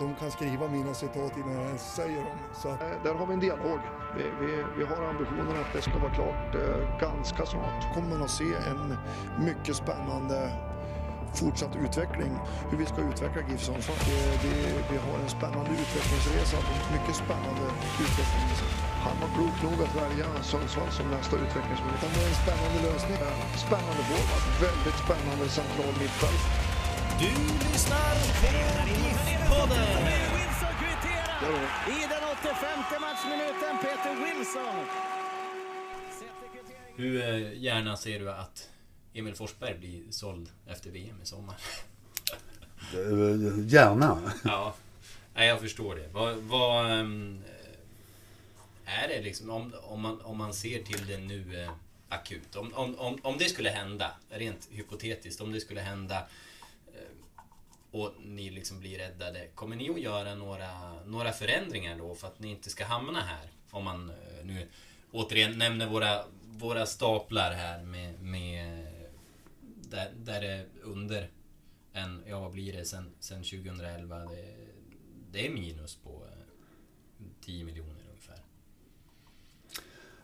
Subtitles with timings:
[0.00, 2.38] De kan skriva mina citat innan jag ens säger dem.
[2.62, 3.80] Så Eh, Där har vi en dialog.
[4.16, 7.94] Vi, vi, vi har ambitionen att det ska vara klart eh, ganska snart.
[7.94, 8.96] kommer man att se en
[9.46, 10.52] mycket spännande
[11.34, 12.32] fortsatt utveckling.
[12.70, 13.96] Hur vi ska utveckla GIF Sundsvall.
[14.44, 14.54] Vi,
[14.90, 16.56] vi, har en spännande utvecklingsresa.
[16.96, 17.64] Mycket spännande
[18.04, 18.66] utvecklingsresa.
[19.06, 22.02] Han var klok nog att välja Sundsvall som nästa utvecklingsmöjlighet.
[22.02, 23.18] Utan det är en spännande lösning.
[23.66, 26.67] Spännande forward, väldigt spännande central mittfält.
[27.20, 27.24] Du
[27.72, 28.46] lyssnar på
[28.88, 29.86] GIF-podden.
[31.88, 33.78] I den 85 matchminuten.
[33.80, 34.86] Peter Wilson.
[36.96, 38.68] Hur eh, gärna ser du att
[39.14, 41.56] Emil Forsberg blir såld efter VM i sommar?
[42.92, 44.32] Eh, Gärna.
[44.44, 44.74] Ja,
[45.34, 46.08] nej, jag förstår det.
[46.12, 47.42] Vad, vad ehm,
[48.84, 51.70] är det liksom, om, om, man, om man ser till det nu eh,
[52.08, 52.56] akut.
[52.56, 56.26] Om, om, om, om det skulle hända, rent hypotetiskt, om det skulle hända
[56.98, 59.46] Eh, och ni liksom blir räddade.
[59.54, 60.70] Kommer ni att göra några,
[61.06, 63.50] några förändringar då för att ni inte ska hamna här?
[63.70, 64.66] Om man eh, nu
[65.12, 68.86] återigen nämner våra, våra staplar här med, med
[69.90, 71.30] där, där det är under
[71.92, 74.18] en, ja vad blir det sen, sen 2011?
[74.18, 74.54] Det,
[75.32, 78.38] det är minus på eh, 10 miljoner ungefär.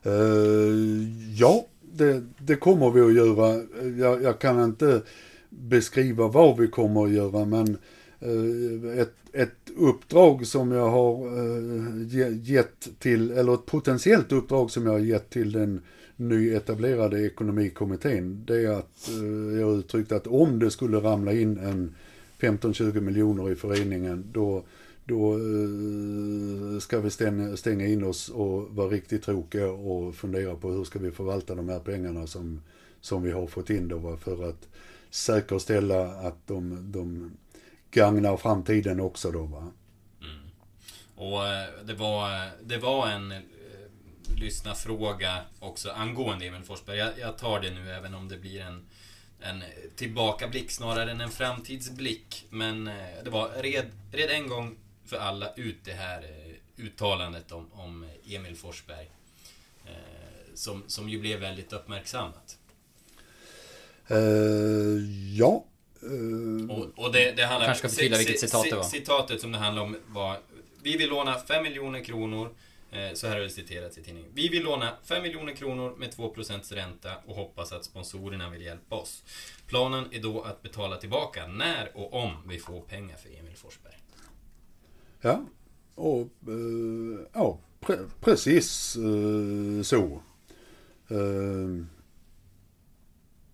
[0.06, 3.62] Uh, ja, det, det kommer vi att göra.
[3.98, 5.02] Jag, jag kan inte
[5.58, 7.76] beskriva vad vi kommer att göra, men
[8.20, 14.86] eh, ett, ett uppdrag som jag har eh, gett till, eller ett potentiellt uppdrag som
[14.86, 15.80] jag har gett till den
[16.16, 21.58] nyetablerade ekonomikommittén, det är att eh, jag har uttryckt att om det skulle ramla in
[21.58, 21.94] en
[22.40, 24.64] 15-20 miljoner i föreningen, då
[25.06, 25.38] då
[26.80, 30.98] ska vi stänga, stänga in oss och vara riktigt tråkiga och fundera på hur ska
[30.98, 32.60] vi förvalta de här pengarna som,
[33.00, 34.68] som vi har fått in då för att
[35.14, 37.36] säkerställa att de, de
[37.90, 39.72] gagnar framtiden också då va.
[40.20, 40.50] Mm.
[41.14, 43.38] Och eh, det var, eh, det var en eh,
[44.36, 46.98] lyssnarfråga också angående Emil Forsberg.
[46.98, 48.86] Jag, jag tar det nu även om det blir en,
[49.40, 49.62] en
[49.96, 52.46] tillbakablick snarare än en framtidsblick.
[52.50, 57.52] Men eh, det var red, red en gång för alla ut det här eh, uttalandet
[57.52, 59.10] om, om Emil Forsberg.
[59.86, 62.58] Eh, som, som ju blev väldigt uppmärksammat.
[64.08, 64.16] Eh,
[65.38, 65.64] ja.
[66.02, 67.66] Eh, Och, och det, det handlar...
[67.66, 68.82] Kanske ska förtydliga vilket ci- citat ci- det var.
[68.84, 70.38] Citatet som det handlar om var
[70.82, 72.54] Vi vill låna 5 miljoner kronor
[72.90, 74.30] eh, Så här har det citerats i tidningen.
[74.34, 78.96] Vi vill låna 5 miljoner kronor med 2% ränta och hoppas att sponsorerna vill hjälpa
[78.96, 79.22] oss.
[79.66, 83.94] Planen är då att betala tillbaka när och om vi får pengar för Emil Forsberg.
[85.20, 85.44] Ja,
[85.94, 86.28] och
[87.32, 88.96] ja, pre precis
[89.82, 90.22] så.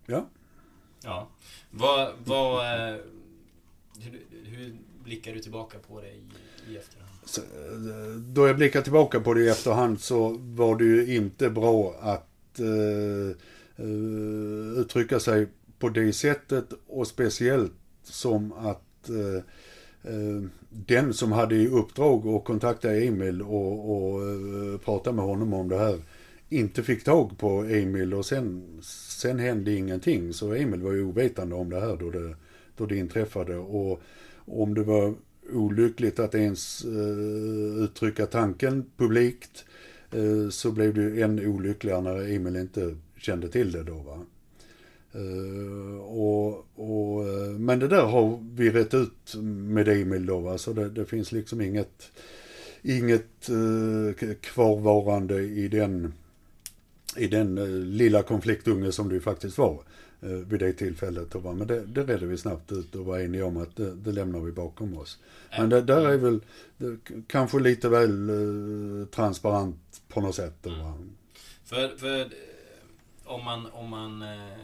[0.06, 0.28] Ja.
[1.02, 1.28] Ja.
[1.70, 2.12] Vad...
[2.24, 2.96] vad eh,
[3.98, 6.22] hur, hur blickar du tillbaka på det i,
[6.72, 7.10] i efterhand?
[7.24, 11.50] Så, eh, Då jag blickar tillbaka på det i efterhand så var det ju inte
[11.50, 13.36] bra att eh,
[14.76, 17.72] uttrycka sig på det sättet och speciellt
[18.02, 19.10] som att
[20.70, 24.20] den som hade i uppdrag att kontakta Emil och, och
[24.84, 26.00] prata med honom om det här
[26.50, 28.78] inte fick tag på Emil och sen,
[29.10, 30.32] sen hände ingenting.
[30.32, 32.36] Så Emil var ju ovetande om det här då det,
[32.76, 33.56] då det inträffade.
[33.56, 34.00] Och
[34.44, 35.14] om det var
[35.52, 39.64] olyckligt att ens eh, uttrycka tanken publikt
[40.12, 43.94] eh, så blev det ju än olyckligare när Emil inte kände till det då.
[43.94, 44.26] Va?
[45.12, 50.58] Eh, och, och, eh, men det där har vi rätt ut med Emil då, va?
[50.58, 52.12] så det, det finns liksom inget,
[52.82, 56.12] inget eh, kvarvarande i den,
[57.16, 59.82] i den eh, lilla konfliktunge som det ju faktiskt var
[60.20, 61.34] eh, vid det tillfället.
[61.34, 61.52] Och va?
[61.52, 64.40] Men det, det redde vi snabbt ut och var eniga om att det, det lämnar
[64.40, 65.18] vi bakom oss.
[65.58, 66.40] Men det där är väl
[66.76, 66.96] det,
[67.26, 70.54] kanske lite väl eh, transparent på något sätt.
[70.62, 70.76] Då, va?
[70.76, 71.10] Mm.
[71.64, 72.28] För, för
[73.24, 74.56] om man, om man eh,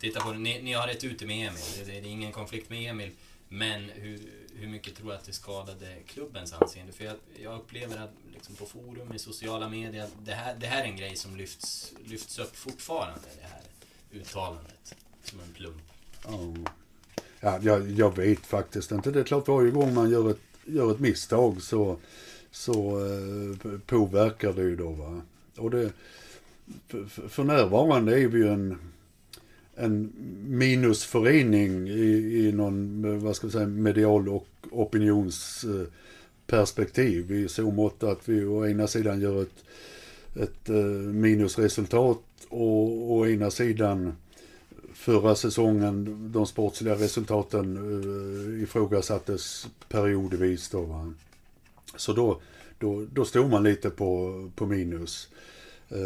[0.00, 0.38] titta på det.
[0.38, 1.60] Ni, ni har rätt ute med Emil.
[1.78, 3.10] Det, det är ingen konflikt med Emil.
[3.48, 4.20] Men hur,
[4.54, 6.92] hur mycket tror du att det skadade klubbens anseende?
[6.92, 10.80] För jag, jag upplever att liksom på forum, i sociala medier, det här, det här
[10.80, 13.20] är en grej som lyfts, lyfts upp fortfarande.
[13.40, 13.62] Det här
[14.20, 14.94] uttalandet.
[15.22, 15.82] Som en plump.
[16.24, 16.54] Ja,
[17.40, 19.10] ja jag, jag vet faktiskt inte.
[19.10, 21.98] Det är klart varje gång man gör ett, gör ett misstag så,
[22.50, 24.88] så eh, påverkar det ju då.
[24.90, 25.20] Va?
[25.56, 25.92] Och det,
[26.88, 28.92] för- för närvarande är vi ju en,
[29.76, 30.12] en
[30.48, 37.32] minusförening i, i någon, vad ska vi säga, medial och opinionsperspektiv.
[37.32, 39.64] I så mått att vi å ena sidan gör ett,
[40.40, 44.12] ett eh, minusresultat och å ena sidan
[44.94, 50.82] förra säsongen, de sportsliga resultaten uh, ifrågasattes periodvis då.
[50.82, 51.12] Va?
[51.96, 52.40] Så då,
[52.78, 55.28] då, då stod man lite på, på minus.
[55.88, 55.98] Eh,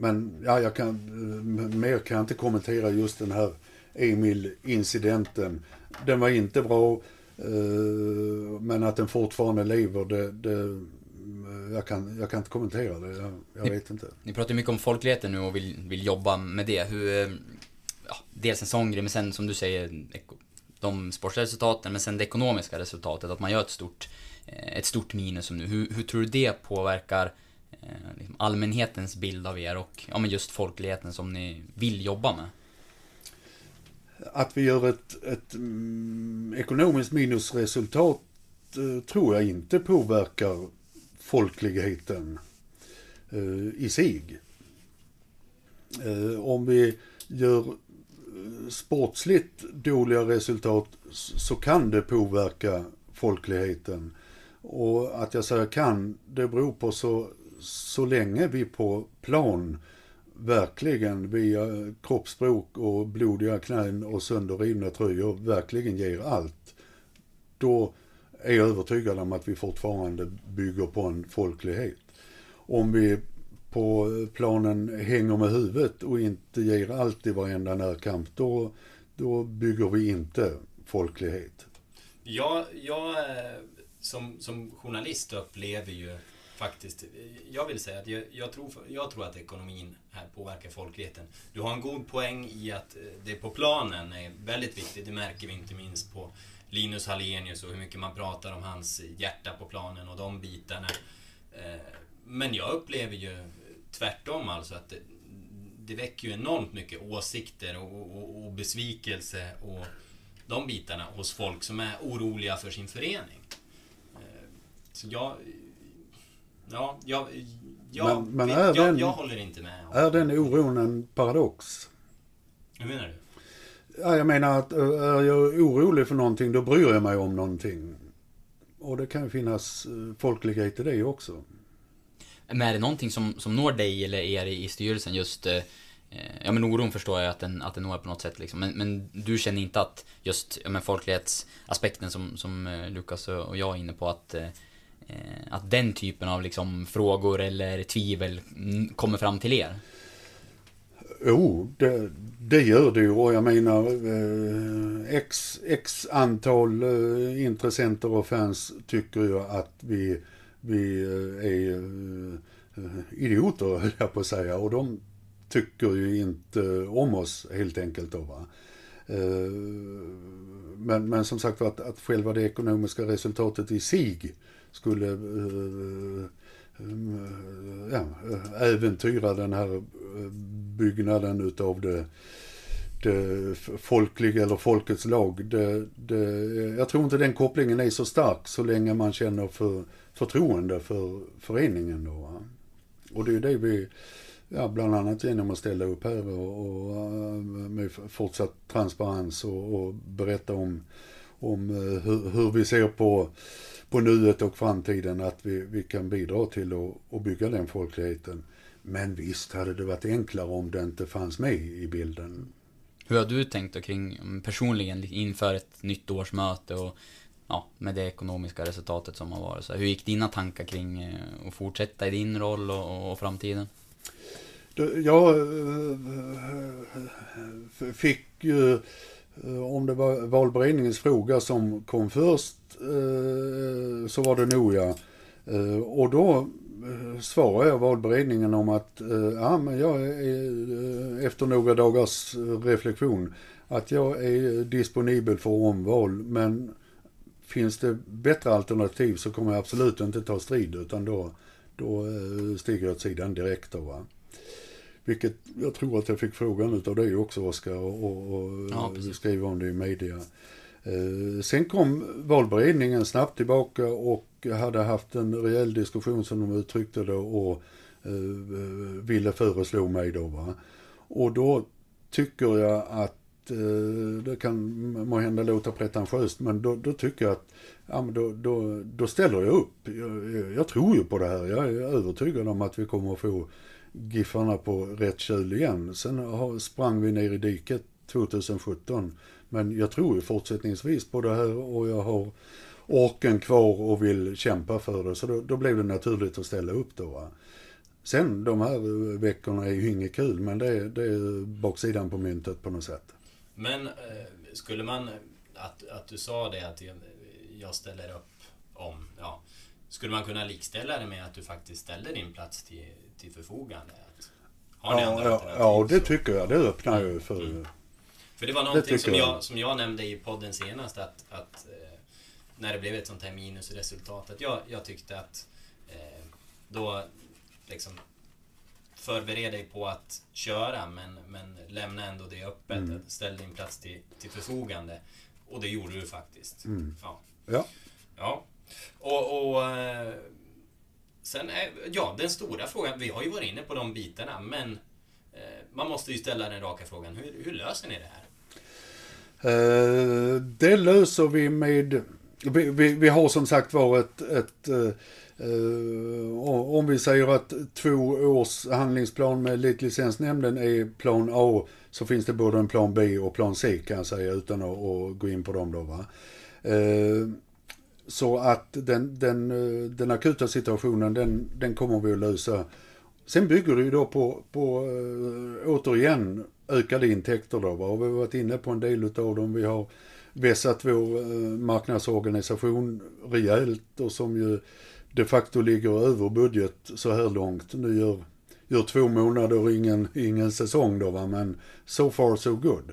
[0.00, 3.52] men ja, jag kan, eh, mer kan jag inte kommentera just den här
[3.94, 5.64] Emil-incidenten.
[6.06, 7.00] Den var inte bra,
[7.36, 10.80] eh, men att den fortfarande lever, det, det,
[11.74, 13.16] jag, kan, jag kan inte kommentera det.
[13.16, 14.06] Jag, jag vet inte.
[14.22, 16.84] Ni pratar mycket om folkligheten nu och vill, vill jobba med det.
[16.84, 17.34] Hur, eh,
[18.08, 20.04] ja, dels en sån grej, men sen som du säger,
[20.80, 24.08] de sportsliga resultaten, men sen det ekonomiska resultatet, att man gör ett stort,
[24.46, 25.66] eh, ett stort minus som nu.
[25.66, 27.32] Hur, hur tror du det påverkar eh,
[27.82, 27.88] Eh,
[28.18, 32.46] liksom allmänhetens bild av er och ja, men just folkligheten som ni vill jobba med?
[34.32, 38.20] Att vi gör ett, ett mm, ekonomiskt minusresultat
[38.76, 40.68] eh, tror jag inte påverkar
[41.18, 42.38] folkligheten
[43.30, 44.40] eh, i sig.
[46.04, 46.98] Eh, om vi
[47.28, 50.88] gör eh, sportsligt dåliga resultat
[51.36, 54.14] så kan det påverka folkligheten.
[54.62, 57.28] Och att jag säger kan, det beror på så,
[57.60, 59.78] så länge vi på plan
[60.34, 66.74] verkligen via kroppsspråk och blodiga knän och sönderrivna tröjor verkligen ger allt.
[67.58, 67.94] Då
[68.42, 71.98] är jag övertygad om att vi fortfarande bygger på en folklighet.
[72.52, 73.18] Om vi
[73.70, 78.72] på planen hänger med huvudet och inte ger allt i varenda närkamp, då,
[79.16, 80.52] då bygger vi inte
[80.86, 81.66] folklighet.
[82.22, 83.16] Jag, jag
[84.00, 86.18] som, som journalist upplever ju
[86.60, 87.04] faktiskt,
[87.50, 91.26] jag vill säga att jag, jag, tror, jag tror att ekonomin här påverkar folkligheten.
[91.52, 95.12] Du har en god poäng i att eh, det på planen är väldigt viktigt, det
[95.12, 96.32] märker vi inte minst på
[96.70, 100.88] Linus Hallenius och hur mycket man pratar om hans hjärta på planen och de bitarna.
[101.52, 101.80] Eh,
[102.24, 103.44] men jag upplever ju
[103.90, 104.98] tvärtom alltså att det,
[105.78, 109.86] det väcker ju enormt mycket åsikter och, och, och besvikelse och
[110.46, 113.40] de bitarna hos folk som är oroliga för sin förening.
[114.14, 114.48] Eh,
[114.92, 115.36] så jag...
[116.70, 117.26] Ja, jag...
[117.92, 119.86] Jag, Men- men vet- är jag, den- jag håller inte med.
[119.86, 121.88] om- Är den oron en paradox?
[122.78, 123.14] Hur menar du?
[124.02, 127.36] Ja, jag menar att ö, är jag orolig för någonting, då bryr jag mig om
[127.36, 127.94] någonting.
[128.78, 131.42] Och det kan ju finnas eh, folklighet i det också.
[132.46, 135.62] Men är det någonting som, som når dig eller er i, styrelsen just eh, eh,
[136.44, 138.60] Ja men oron förstår jag att den, att den når på något sätt liksom.
[138.60, 143.56] men, men du känner inte att just ja, men folklighetsaspekten som, som eh, Lukas och
[143.56, 144.48] jag är inne på att eh, eh,
[145.10, 148.40] Eh, att den typen av liksom frågor eller tvivel
[148.96, 149.74] kommer fram till er?
[151.24, 152.10] Jo, det,
[152.40, 153.10] det gör det ju.
[153.10, 160.20] Och jag menar, eh, x, x antal eh, intressenter och fans tycker ju att vi,
[160.60, 161.74] vi eh, är
[162.76, 164.56] eh, idioter, höll jag på att säga.
[164.56, 165.00] Och de
[165.48, 168.18] tycker ju inte om oss helt enkelt då.
[168.18, 168.46] Va?
[169.06, 169.50] Eh,
[170.76, 174.34] men, men som sagt var att, att själva det ekonomiska resultatet i sig
[174.72, 176.24] skulle eh,
[176.78, 178.04] eh, eh, ja,
[178.60, 179.82] äventyra den här
[180.78, 182.04] byggnaden utav det,
[183.02, 185.44] det folkliga eller folkets lag.
[185.44, 186.44] Det, det,
[186.78, 191.20] jag tror inte den kopplingen är så stark så länge man känner för, förtroende för
[191.40, 192.04] föreningen.
[192.04, 192.42] Då, va?
[193.14, 193.88] Och det är det vi,
[194.48, 197.12] ja, bland annat genom att ställa upp här och, och
[197.70, 200.82] med fortsatt transparens och, och berätta om,
[201.38, 201.70] om
[202.04, 203.30] hur, hur vi ser på,
[203.90, 208.44] på nuet och framtiden, att vi, vi kan bidra till att, att bygga den folkligheten.
[208.82, 212.52] Men visst hade det varit enklare om det inte fanns med i bilden.
[213.06, 216.96] Hur har du tänkt då kring mm, personligen inför ett nytt årsmöte och
[217.46, 219.64] ja, med det ekonomiska resultatet som har varit?
[219.64, 221.14] Så hur gick dina tankar kring eh,
[221.46, 223.68] att fortsätta i din roll och, och framtiden?
[225.04, 225.96] Jag eh,
[227.94, 228.80] fick ju, eh,
[229.44, 234.94] Eh, om det var valberedningens fråga som kom först, eh, så var det nog ja.
[235.46, 236.48] Eh, och då
[237.20, 239.00] svarade jag valberedningen om att,
[239.34, 243.34] ja men jag är, efter några dagars reflektion,
[243.68, 246.74] att jag är disponibel för omval, men
[247.42, 251.30] finns det bättre alternativ så kommer jag absolut inte ta strid, utan då,
[251.76, 252.04] då
[252.58, 253.72] stiger jag åt sidan direkt.
[253.72, 254.06] Då, va?
[255.04, 259.16] Vilket jag tror att jag fick frågan utav dig också Oskar och, och, Ja, precis.
[259.16, 260.16] skriva om det i media.
[260.82, 267.04] Eh, sen kom valberedningen snabbt tillbaka och hade haft en rejäl diskussion som de uttryckte
[267.04, 267.62] det och
[268.02, 268.12] eh,
[269.02, 270.26] ville föreslå mig då.
[270.26, 270.54] Va?
[271.08, 271.66] Och då
[272.10, 277.32] tycker jag att eh, det kan må hända låta pretentiöst, men då, då tycker jag
[277.32, 277.48] att
[277.86, 279.72] ja, men då, då, då ställer jag upp.
[279.84, 281.46] Jag, jag, tror ju på det här.
[281.46, 283.48] Jag är övertygad om att vi kommer att få
[283.92, 285.94] Giffarna på rätt köl igen.
[285.94, 289.18] Sen sprang vi ner i diket 2017.
[289.48, 292.30] Men jag tror ju fortsättningsvis på det här och jag har
[292.86, 295.14] orken kvar och vill kämpa för det.
[295.14, 297.06] Så då, då blev det naturligt att ställa upp då.
[297.06, 297.30] Va?
[298.02, 302.10] Sen de här eh, veckorna är ju inget kul, men det är, det är baksidan
[302.10, 303.14] på myntet på något sätt.
[303.54, 303.92] Men eh,
[304.52, 305.08] skulle man,
[305.54, 306.82] att, att du sa det att
[307.58, 308.26] jag ställer upp
[308.74, 309.40] om, ja.
[309.90, 313.94] Skulle man kunna likställa det med att du faktiskt ställde din plats till, till förfogande?
[314.78, 316.48] Har ni ja, andra ja, ja, det tycker jag.
[316.48, 317.40] Det öppnar ju för...
[317.40, 317.66] Mm.
[318.34, 321.24] För det var någonting det som, jag, jag, som jag nämnde i podden senast att,
[321.30, 321.98] att eh,
[322.56, 325.46] när det blev ett sånt här minusresultat att jag, jag tyckte att
[325.88, 326.24] eh,
[326.68, 327.04] då
[327.66, 328.00] liksom
[328.94, 332.76] förbered dig på att köra men, men lämna ändå det öppet.
[332.76, 333.02] Mm.
[333.06, 335.00] Ställ din plats till, till förfogande.
[335.48, 336.64] Och det gjorde du faktiskt.
[336.64, 336.96] Mm.
[337.02, 337.20] Ja.
[337.46, 337.66] ja.
[338.16, 338.44] Ja.
[338.98, 340.12] Och, och eh,
[341.22, 344.78] sen är, ja, den stora frågan, vi har ju varit inne på de bitarna, men
[345.32, 345.40] eh,
[345.74, 348.26] man måste ju ställa den raka frågan, hur, hur löser ni det här?
[349.44, 352.02] Uh, det löser vi med,
[352.44, 354.96] vi, vi, vi har som sagt varit ett, ett
[355.44, 362.26] Uh, om vi säger att två års handlingsplan med elitlicensnämnden är plan A så finns
[362.26, 365.28] det både en plan B och plan C kan jag säga utan att, att gå
[365.28, 365.80] in på dem då.
[365.80, 366.06] Va?
[368.10, 372.64] Så att den, den, eh, den akuta situationen, den, den kommer vi att lösa.
[373.26, 377.74] Sen bygger det ju då på, på eh, återigen ökade intäkter då.
[377.74, 377.86] Va?
[377.86, 379.52] Och vi har varit inne på en del av dem.
[379.52, 379.86] Vi har
[380.32, 381.24] vässat vår eh,
[381.58, 383.00] marknadsorganisation
[383.30, 384.60] rejält och som ju
[385.12, 387.74] de facto ligger över budget så här långt.
[387.74, 388.24] Nu gör,
[388.68, 392.92] gör två månader och ingen, ingen säsong då va, men so far so good.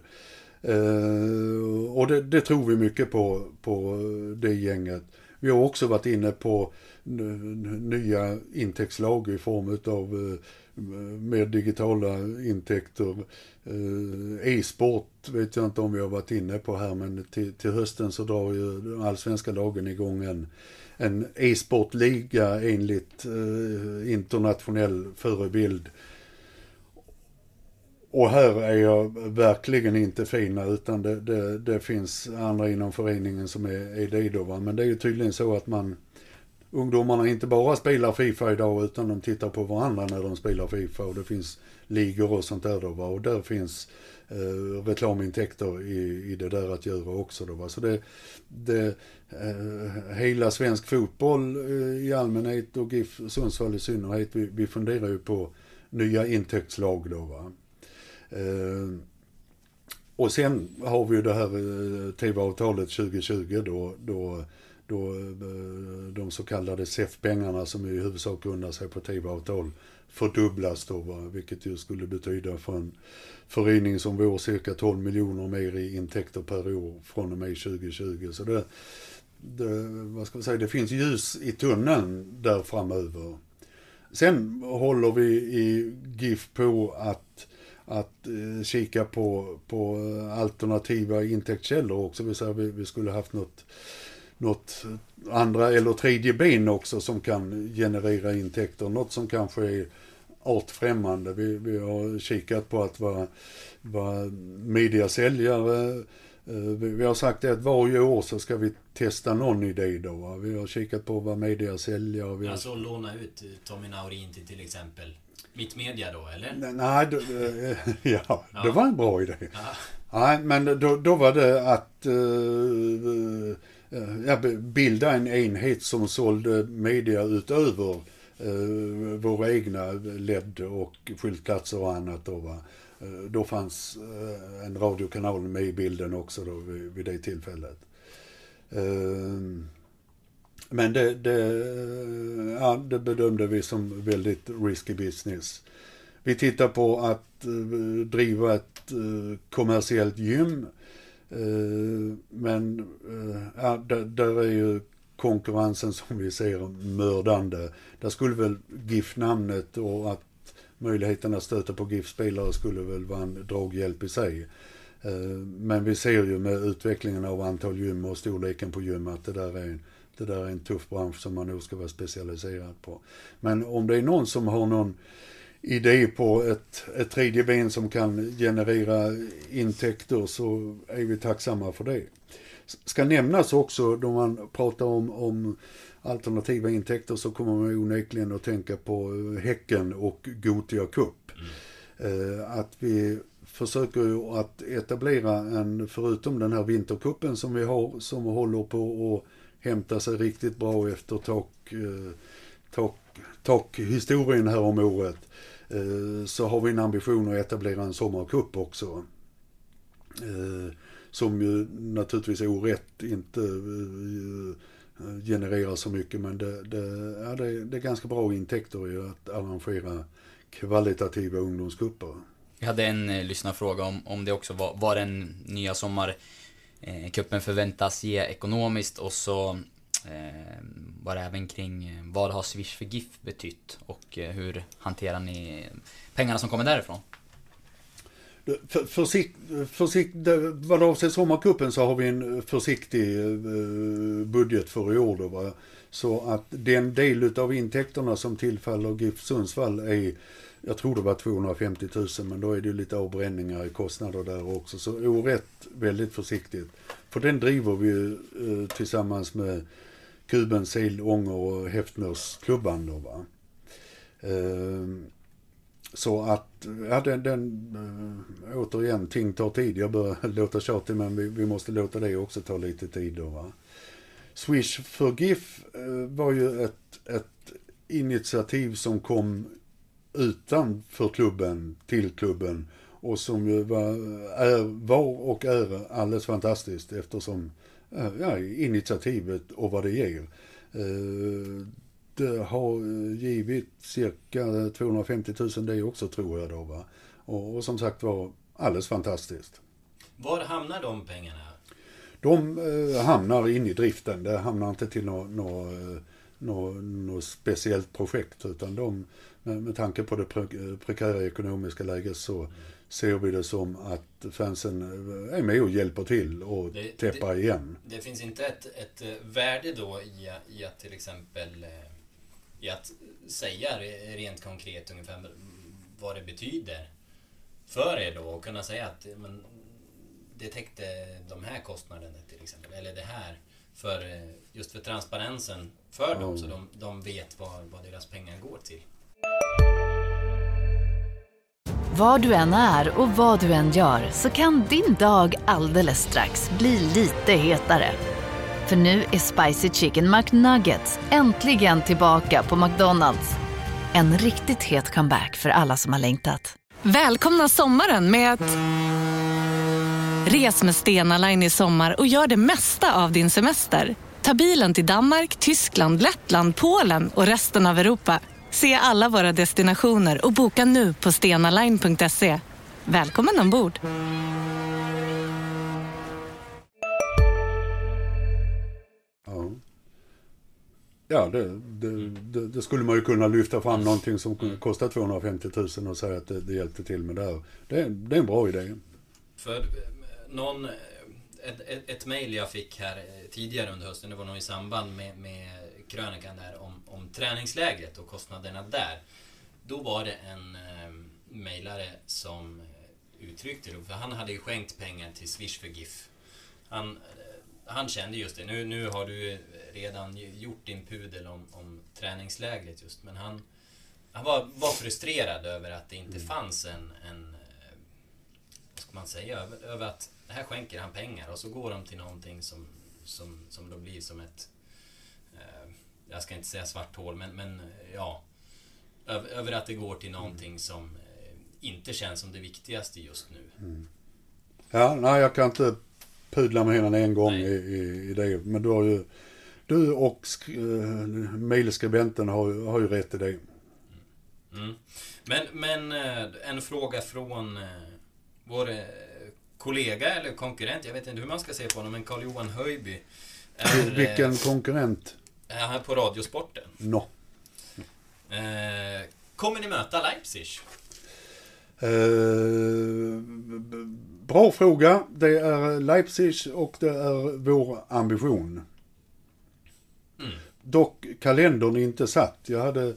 [0.61, 3.99] Eh, och det, det, tror vi mycket på, på
[4.35, 5.03] det gänget.
[5.39, 6.73] Vi har också varit inne på
[7.79, 10.39] nya intäktslag i form av eh,
[11.19, 12.17] mer digitala
[12.49, 13.15] intäkter.
[13.63, 17.71] Eh, e-sport vet jag inte om vi har varit inne på här men till, till
[17.71, 20.47] hösten så drar ju allsvenska lagen igång en,
[20.97, 25.89] en e-sportliga enligt eh, internationell förebild
[28.17, 33.47] och här är jag verkligen inte fina utan det, det, det, finns andra inom föreningen
[33.47, 34.43] som är, är det då.
[34.43, 34.59] Va?
[34.59, 35.95] Men det är ju tydligen så att man
[36.71, 41.03] ungdomarna inte bara spelar Fifa idag utan de tittar på varandra när de spelar Fifa
[41.03, 42.89] och det finns ligor och sånt där då.
[42.89, 43.05] Va?
[43.05, 43.87] Och där finns
[44.27, 47.53] eh, reklamintäkter i, i det där att göra också då.
[47.53, 47.69] Va?
[47.69, 48.01] Så det,
[48.47, 48.95] det
[49.29, 55.07] eh, hela svensk fotboll eh, i allmänhet och GIF Sundsvall i synnerhet, vi, vi funderar
[55.07, 55.49] ju på
[55.89, 57.19] nya intäktslag då.
[57.19, 57.51] Va?
[58.29, 58.99] Eh,
[60.15, 61.43] och sen har vi ju det här
[62.07, 64.43] eh, TV-avtalet 2020 då, då,
[64.87, 69.71] då eh, de så kallade SEF-pengarna som i huvudsak grundar sig på TV-avtal
[70.07, 71.29] fördubblas då, va?
[71.33, 72.91] vilket ju skulle betyda för en
[73.47, 78.29] förening som vår cirka 12 miljoner mer i intäkter per år från och med 2020.
[78.31, 78.65] Så det,
[79.41, 83.37] det, vad ska man säga, det finns ljus i tunneln där framöver.
[84.11, 87.47] Sen håller vi i GIF på att
[87.87, 89.97] att eh, kika på, på
[90.33, 92.23] alternativa intäktskällor också.
[92.23, 93.65] Vi, så vi, vi skulle haft något,
[94.37, 94.85] något
[95.31, 98.89] andra eller tredje ben också som kan generera intäkter.
[98.89, 99.87] Något som kanske är
[100.43, 101.33] artfrämmande.
[101.33, 103.27] Vi, vi har kikat på att vara,
[103.81, 104.25] vara
[104.65, 106.03] mediasäljare.
[106.45, 110.13] Eh, vi har sagt att varje år så ska vi testa någon idé då.
[110.13, 110.37] Va?
[110.37, 112.35] Vi har kikat på vad mediasäljare...
[112.35, 112.51] Vi har...
[112.51, 115.13] Alltså låna ut Tommy Naurin till till exempel
[115.57, 116.73] Mittmedia då, eller?
[116.73, 119.35] Nej, då, eh, ja, ja, det var en bra idé.
[119.39, 120.19] Ja.
[120.19, 123.55] Nej, men då, då var det att uh,
[124.43, 127.95] uh, bilda en enhet som sålde media utöver
[128.45, 132.25] uh, våra egna LED och skyltplatser och annat.
[132.25, 132.57] Då, va?
[133.29, 133.97] då fanns
[134.65, 137.79] en radiokanal med i bilden också då vid, vid det tillfället.
[140.69, 141.37] Men det, det,
[142.59, 145.63] ja, det bedömde vi som väldigt risky business.
[146.27, 150.65] Vi tittar på att eh, driva ett eh, kommersiellt gym.
[151.29, 152.87] Eh, men
[153.55, 154.79] ja, där, där, är ju
[155.15, 156.59] konkurrensen som vi ser
[156.97, 157.69] mördande.
[157.99, 158.55] Där skulle väl
[158.87, 160.23] GIF-namnet och att
[160.77, 164.47] möjligheten att stöta på GIF-spelare skulle väl vara en draghjälp i sig.
[165.59, 169.31] Men vi ser ju med utvecklingen av antal gym och storleken på gym att det
[169.31, 169.79] där är
[170.17, 172.99] det där är en tuff bransch som man nog ska vara specialiserad på.
[173.39, 174.95] Men om det är någon som har någon
[175.61, 179.15] idé på ett, ett tredje ben som kan generera
[179.51, 182.03] intäkter så är vi tacksamma för det.
[182.85, 185.57] Ska nämnas också då man pratar om, om
[186.01, 189.11] alternativa intäkter så kommer man onekligen att tänka på
[189.43, 191.31] Häcken och Gotia Cup.
[191.99, 192.45] Mm.
[192.47, 198.63] Att vi försöker att etablera en, förutom den här vinterkuppen som vi har, som håller
[198.63, 202.11] på att hämta sig riktigt bra efter tak, eh,
[202.71, 202.95] tak,
[203.43, 205.29] takhistorien här om året.
[205.69, 209.03] Eh, så har vi en ambition att etablera en sommarkupp också.
[210.21, 210.73] Eh,
[211.11, 213.41] som ju naturligtvis orätt inte
[215.25, 216.77] genererar så mycket men det, det,
[217.23, 220.03] ja, det, det är ganska bra intäkter i att arrangera
[220.49, 222.13] kvalitativa ungdomskupper.
[222.59, 226.15] Jag hade en eh, lyssnarfråga om, om det också var var den nya sommar
[226.81, 229.59] eh, förväntas ge ekonomiskt och så
[230.05, 230.63] eh,
[231.03, 235.19] var det även kring eh, vad har Swish för GIF betytt och eh, hur hanterar
[235.19, 235.65] ni
[236.13, 236.99] pengarna som kommer därifrån?
[238.67, 239.37] För, försikt,
[239.71, 240.15] försikt,
[240.53, 243.31] vad avser sommarkuppen så har vi en eh, försiktig eh,
[244.25, 245.51] budget för i år då, va?
[245.89, 250.13] Så att den del av intäkterna som tillfaller GIF Sundsvall är
[250.67, 254.55] jag tror det var 250 000 men då är det lite avbränningar i kostnader där
[254.57, 254.79] också.
[254.79, 256.67] Så orätt väldigt försiktigt.
[257.09, 259.65] För den driver vi ju eh, tillsammans med
[260.25, 263.25] Kuben, Sil, Ånger och Häftners klubban då va.
[264.19, 264.87] Eh,
[265.93, 269.77] så att, ja den, den eh, återigen, ting tar tid.
[269.77, 273.29] Jag börjar låta tjatig men vi, vi, måste låta det också ta lite tid då
[273.29, 273.51] va.
[274.33, 277.53] Swish för GIF eh, var ju ett, ett
[277.87, 279.45] initiativ som kom
[280.17, 282.67] utanför klubben till klubben
[282.99, 283.89] och som ju var,
[284.37, 287.51] är, var och är alldeles fantastiskt eftersom
[288.19, 290.27] ja, initiativet och vad det ger.
[290.71, 291.67] Eh,
[292.15, 292.79] det har
[293.15, 296.85] givit cirka 250 000 det också tror jag då va.
[297.25, 299.61] Och, och som sagt var alldeles fantastiskt.
[300.17, 301.39] Var hamnar de pengarna?
[302.19, 304.23] De eh, hamnar in i driften.
[304.23, 305.67] Det hamnar inte till något nå,
[306.37, 309.05] nå, nå speciellt projekt utan de
[309.43, 310.25] med, med tanke på det
[310.85, 312.47] prekära ekonomiska läget så
[312.89, 314.81] ser vi det som att fansen
[315.33, 317.77] är med och hjälper till och det, täppa det, igen.
[317.85, 321.69] Det finns inte ett, ett värde då i, i att till exempel eh,
[322.59, 322.91] i att
[323.27, 323.79] säga
[324.15, 325.31] rent konkret ungefär
[325.99, 326.89] vad det betyder
[327.65, 329.43] för er då och kunna säga att men,
[330.35, 330.83] det täckte
[331.29, 333.39] de här kostnaderna till exempel eller det här
[333.77, 336.37] för eh, just för transparensen för dem mm.
[336.37, 338.81] så de, de vet vad, vad deras pengar går till.
[341.97, 346.51] Var du än är och vad du än gör så kan din dag alldeles strax
[346.59, 347.91] bli lite hetare.
[348.67, 353.35] För nu är Spicy Chicken McNuggets äntligen tillbaka på McDonalds.
[353.93, 356.55] En riktigt het comeback för alla som har längtat.
[356.81, 358.57] Välkomna sommaren med att...
[360.29, 363.95] Res med Stena Line i sommar och gör det mesta av din semester.
[364.21, 368.19] Ta bilen till Danmark, Tyskland, Lettland, Polen och resten av Europa.
[368.51, 372.39] Se alla våra destinationer och boka nu på stenaline.se.
[372.85, 373.79] Välkommen ombord!
[381.07, 385.49] Ja, det, det, det, det, skulle man ju kunna lyfta fram någonting som kostar 250
[385.55, 387.43] 000 och säga att det, det hjälpte till med det här.
[387.67, 388.75] Det, det är en bra idé.
[389.35, 389.63] För
[390.29, 390.65] någon,
[391.43, 394.95] ett, ett, ett mejl jag fick här tidigare under hösten, det var nog i samband
[394.95, 395.49] med, med
[395.87, 399.01] krönikan där om, om träningslägret och kostnaderna där.
[399.63, 400.91] Då var det en eh,
[401.29, 406.09] mejlare som eh, uttryckte det, för han hade ju skänkt pengar till Swish för GIF.
[406.69, 407.01] Han, eh,
[407.65, 409.39] han kände just det, nu, nu har du
[409.73, 413.41] redan gjort din pudel om, om träningslägret just, men han,
[414.11, 416.27] han var, var frustrerad över att det inte mm.
[416.27, 417.36] fanns en, en eh,
[418.87, 421.97] ska man säga, över, över att här skänker han pengar och så går de till
[421.97, 422.67] någonting som,
[423.03, 424.49] som, som då blir som ett
[426.09, 427.61] jag ska inte säga svart hål, men, men
[427.93, 428.23] ja.
[429.07, 430.59] Över, över att det går till någonting mm.
[430.59, 433.65] som eh, inte känns som det viktigaste just nu.
[433.65, 433.89] Mm.
[434.71, 435.75] Ja, nej jag kan inte
[436.29, 438.45] pudla med henne en gång i, i, i, det.
[438.45, 439.03] Men du har ju,
[439.65, 443.29] du och sk, uh, mejlskribenten har, har ju rätt i det.
[443.29, 443.39] Mm.
[444.53, 444.75] mm.
[445.25, 447.59] Men, men uh, en fråga från
[448.47, 448.69] vår
[449.57, 453.01] kollega eller konkurrent, jag vet inte hur man ska se på honom, men Carl-Johan Höjby.
[453.57, 455.15] Är, Vilken konkurrent?
[455.47, 456.63] Är han på Radiosporten?
[456.77, 457.05] No.
[458.29, 459.05] Eh,
[459.35, 460.47] kommer ni möta Leipzig?
[461.79, 463.21] Eh,
[464.27, 465.03] bra fråga.
[465.09, 468.61] Det är Leipzig och det är vår ambition.
[470.61, 472.39] dock kalendern inte satt.
[472.45, 472.93] Jag hade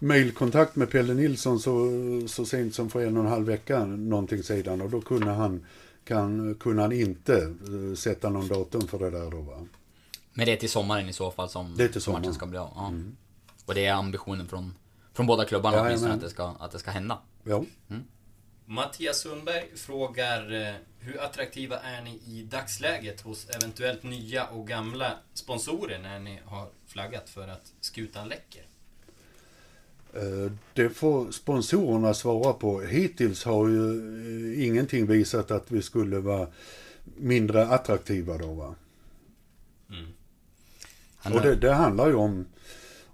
[0.00, 1.90] mailkontakt med Pelle Nilsson så,
[2.28, 5.66] så sent som för en och en halv vecka någonting sedan och då kunde han,
[6.04, 9.66] kan, kunde han inte eh, sätta någon datum för det där då va.
[10.32, 12.22] Men det är till sommaren i så fall som Det är till sommaren.
[12.22, 12.72] matchen ska bli av?
[12.74, 12.88] Ja.
[12.88, 13.16] Mm.
[13.66, 14.74] Och det är ambitionen från,
[15.14, 17.18] från båda klubbarna Ja, åtminstone att det, ska, att det ska hända?
[17.44, 17.64] Ja.
[18.64, 25.12] Mattias Sundberg frågar eh, hur attraktiva är ni i dagsläget hos eventuellt nya och gamla
[25.34, 28.62] sponsorer när ni har flaggat för att skutan läcker?
[30.14, 32.80] Eh, Det får sponsorerna svara på.
[32.80, 33.90] Hittills har ju
[34.56, 36.46] eh, ingenting visat att vi skulle vara
[37.16, 38.74] mindre attraktiva då va.
[41.16, 42.46] Han Och det, det handlar ju om,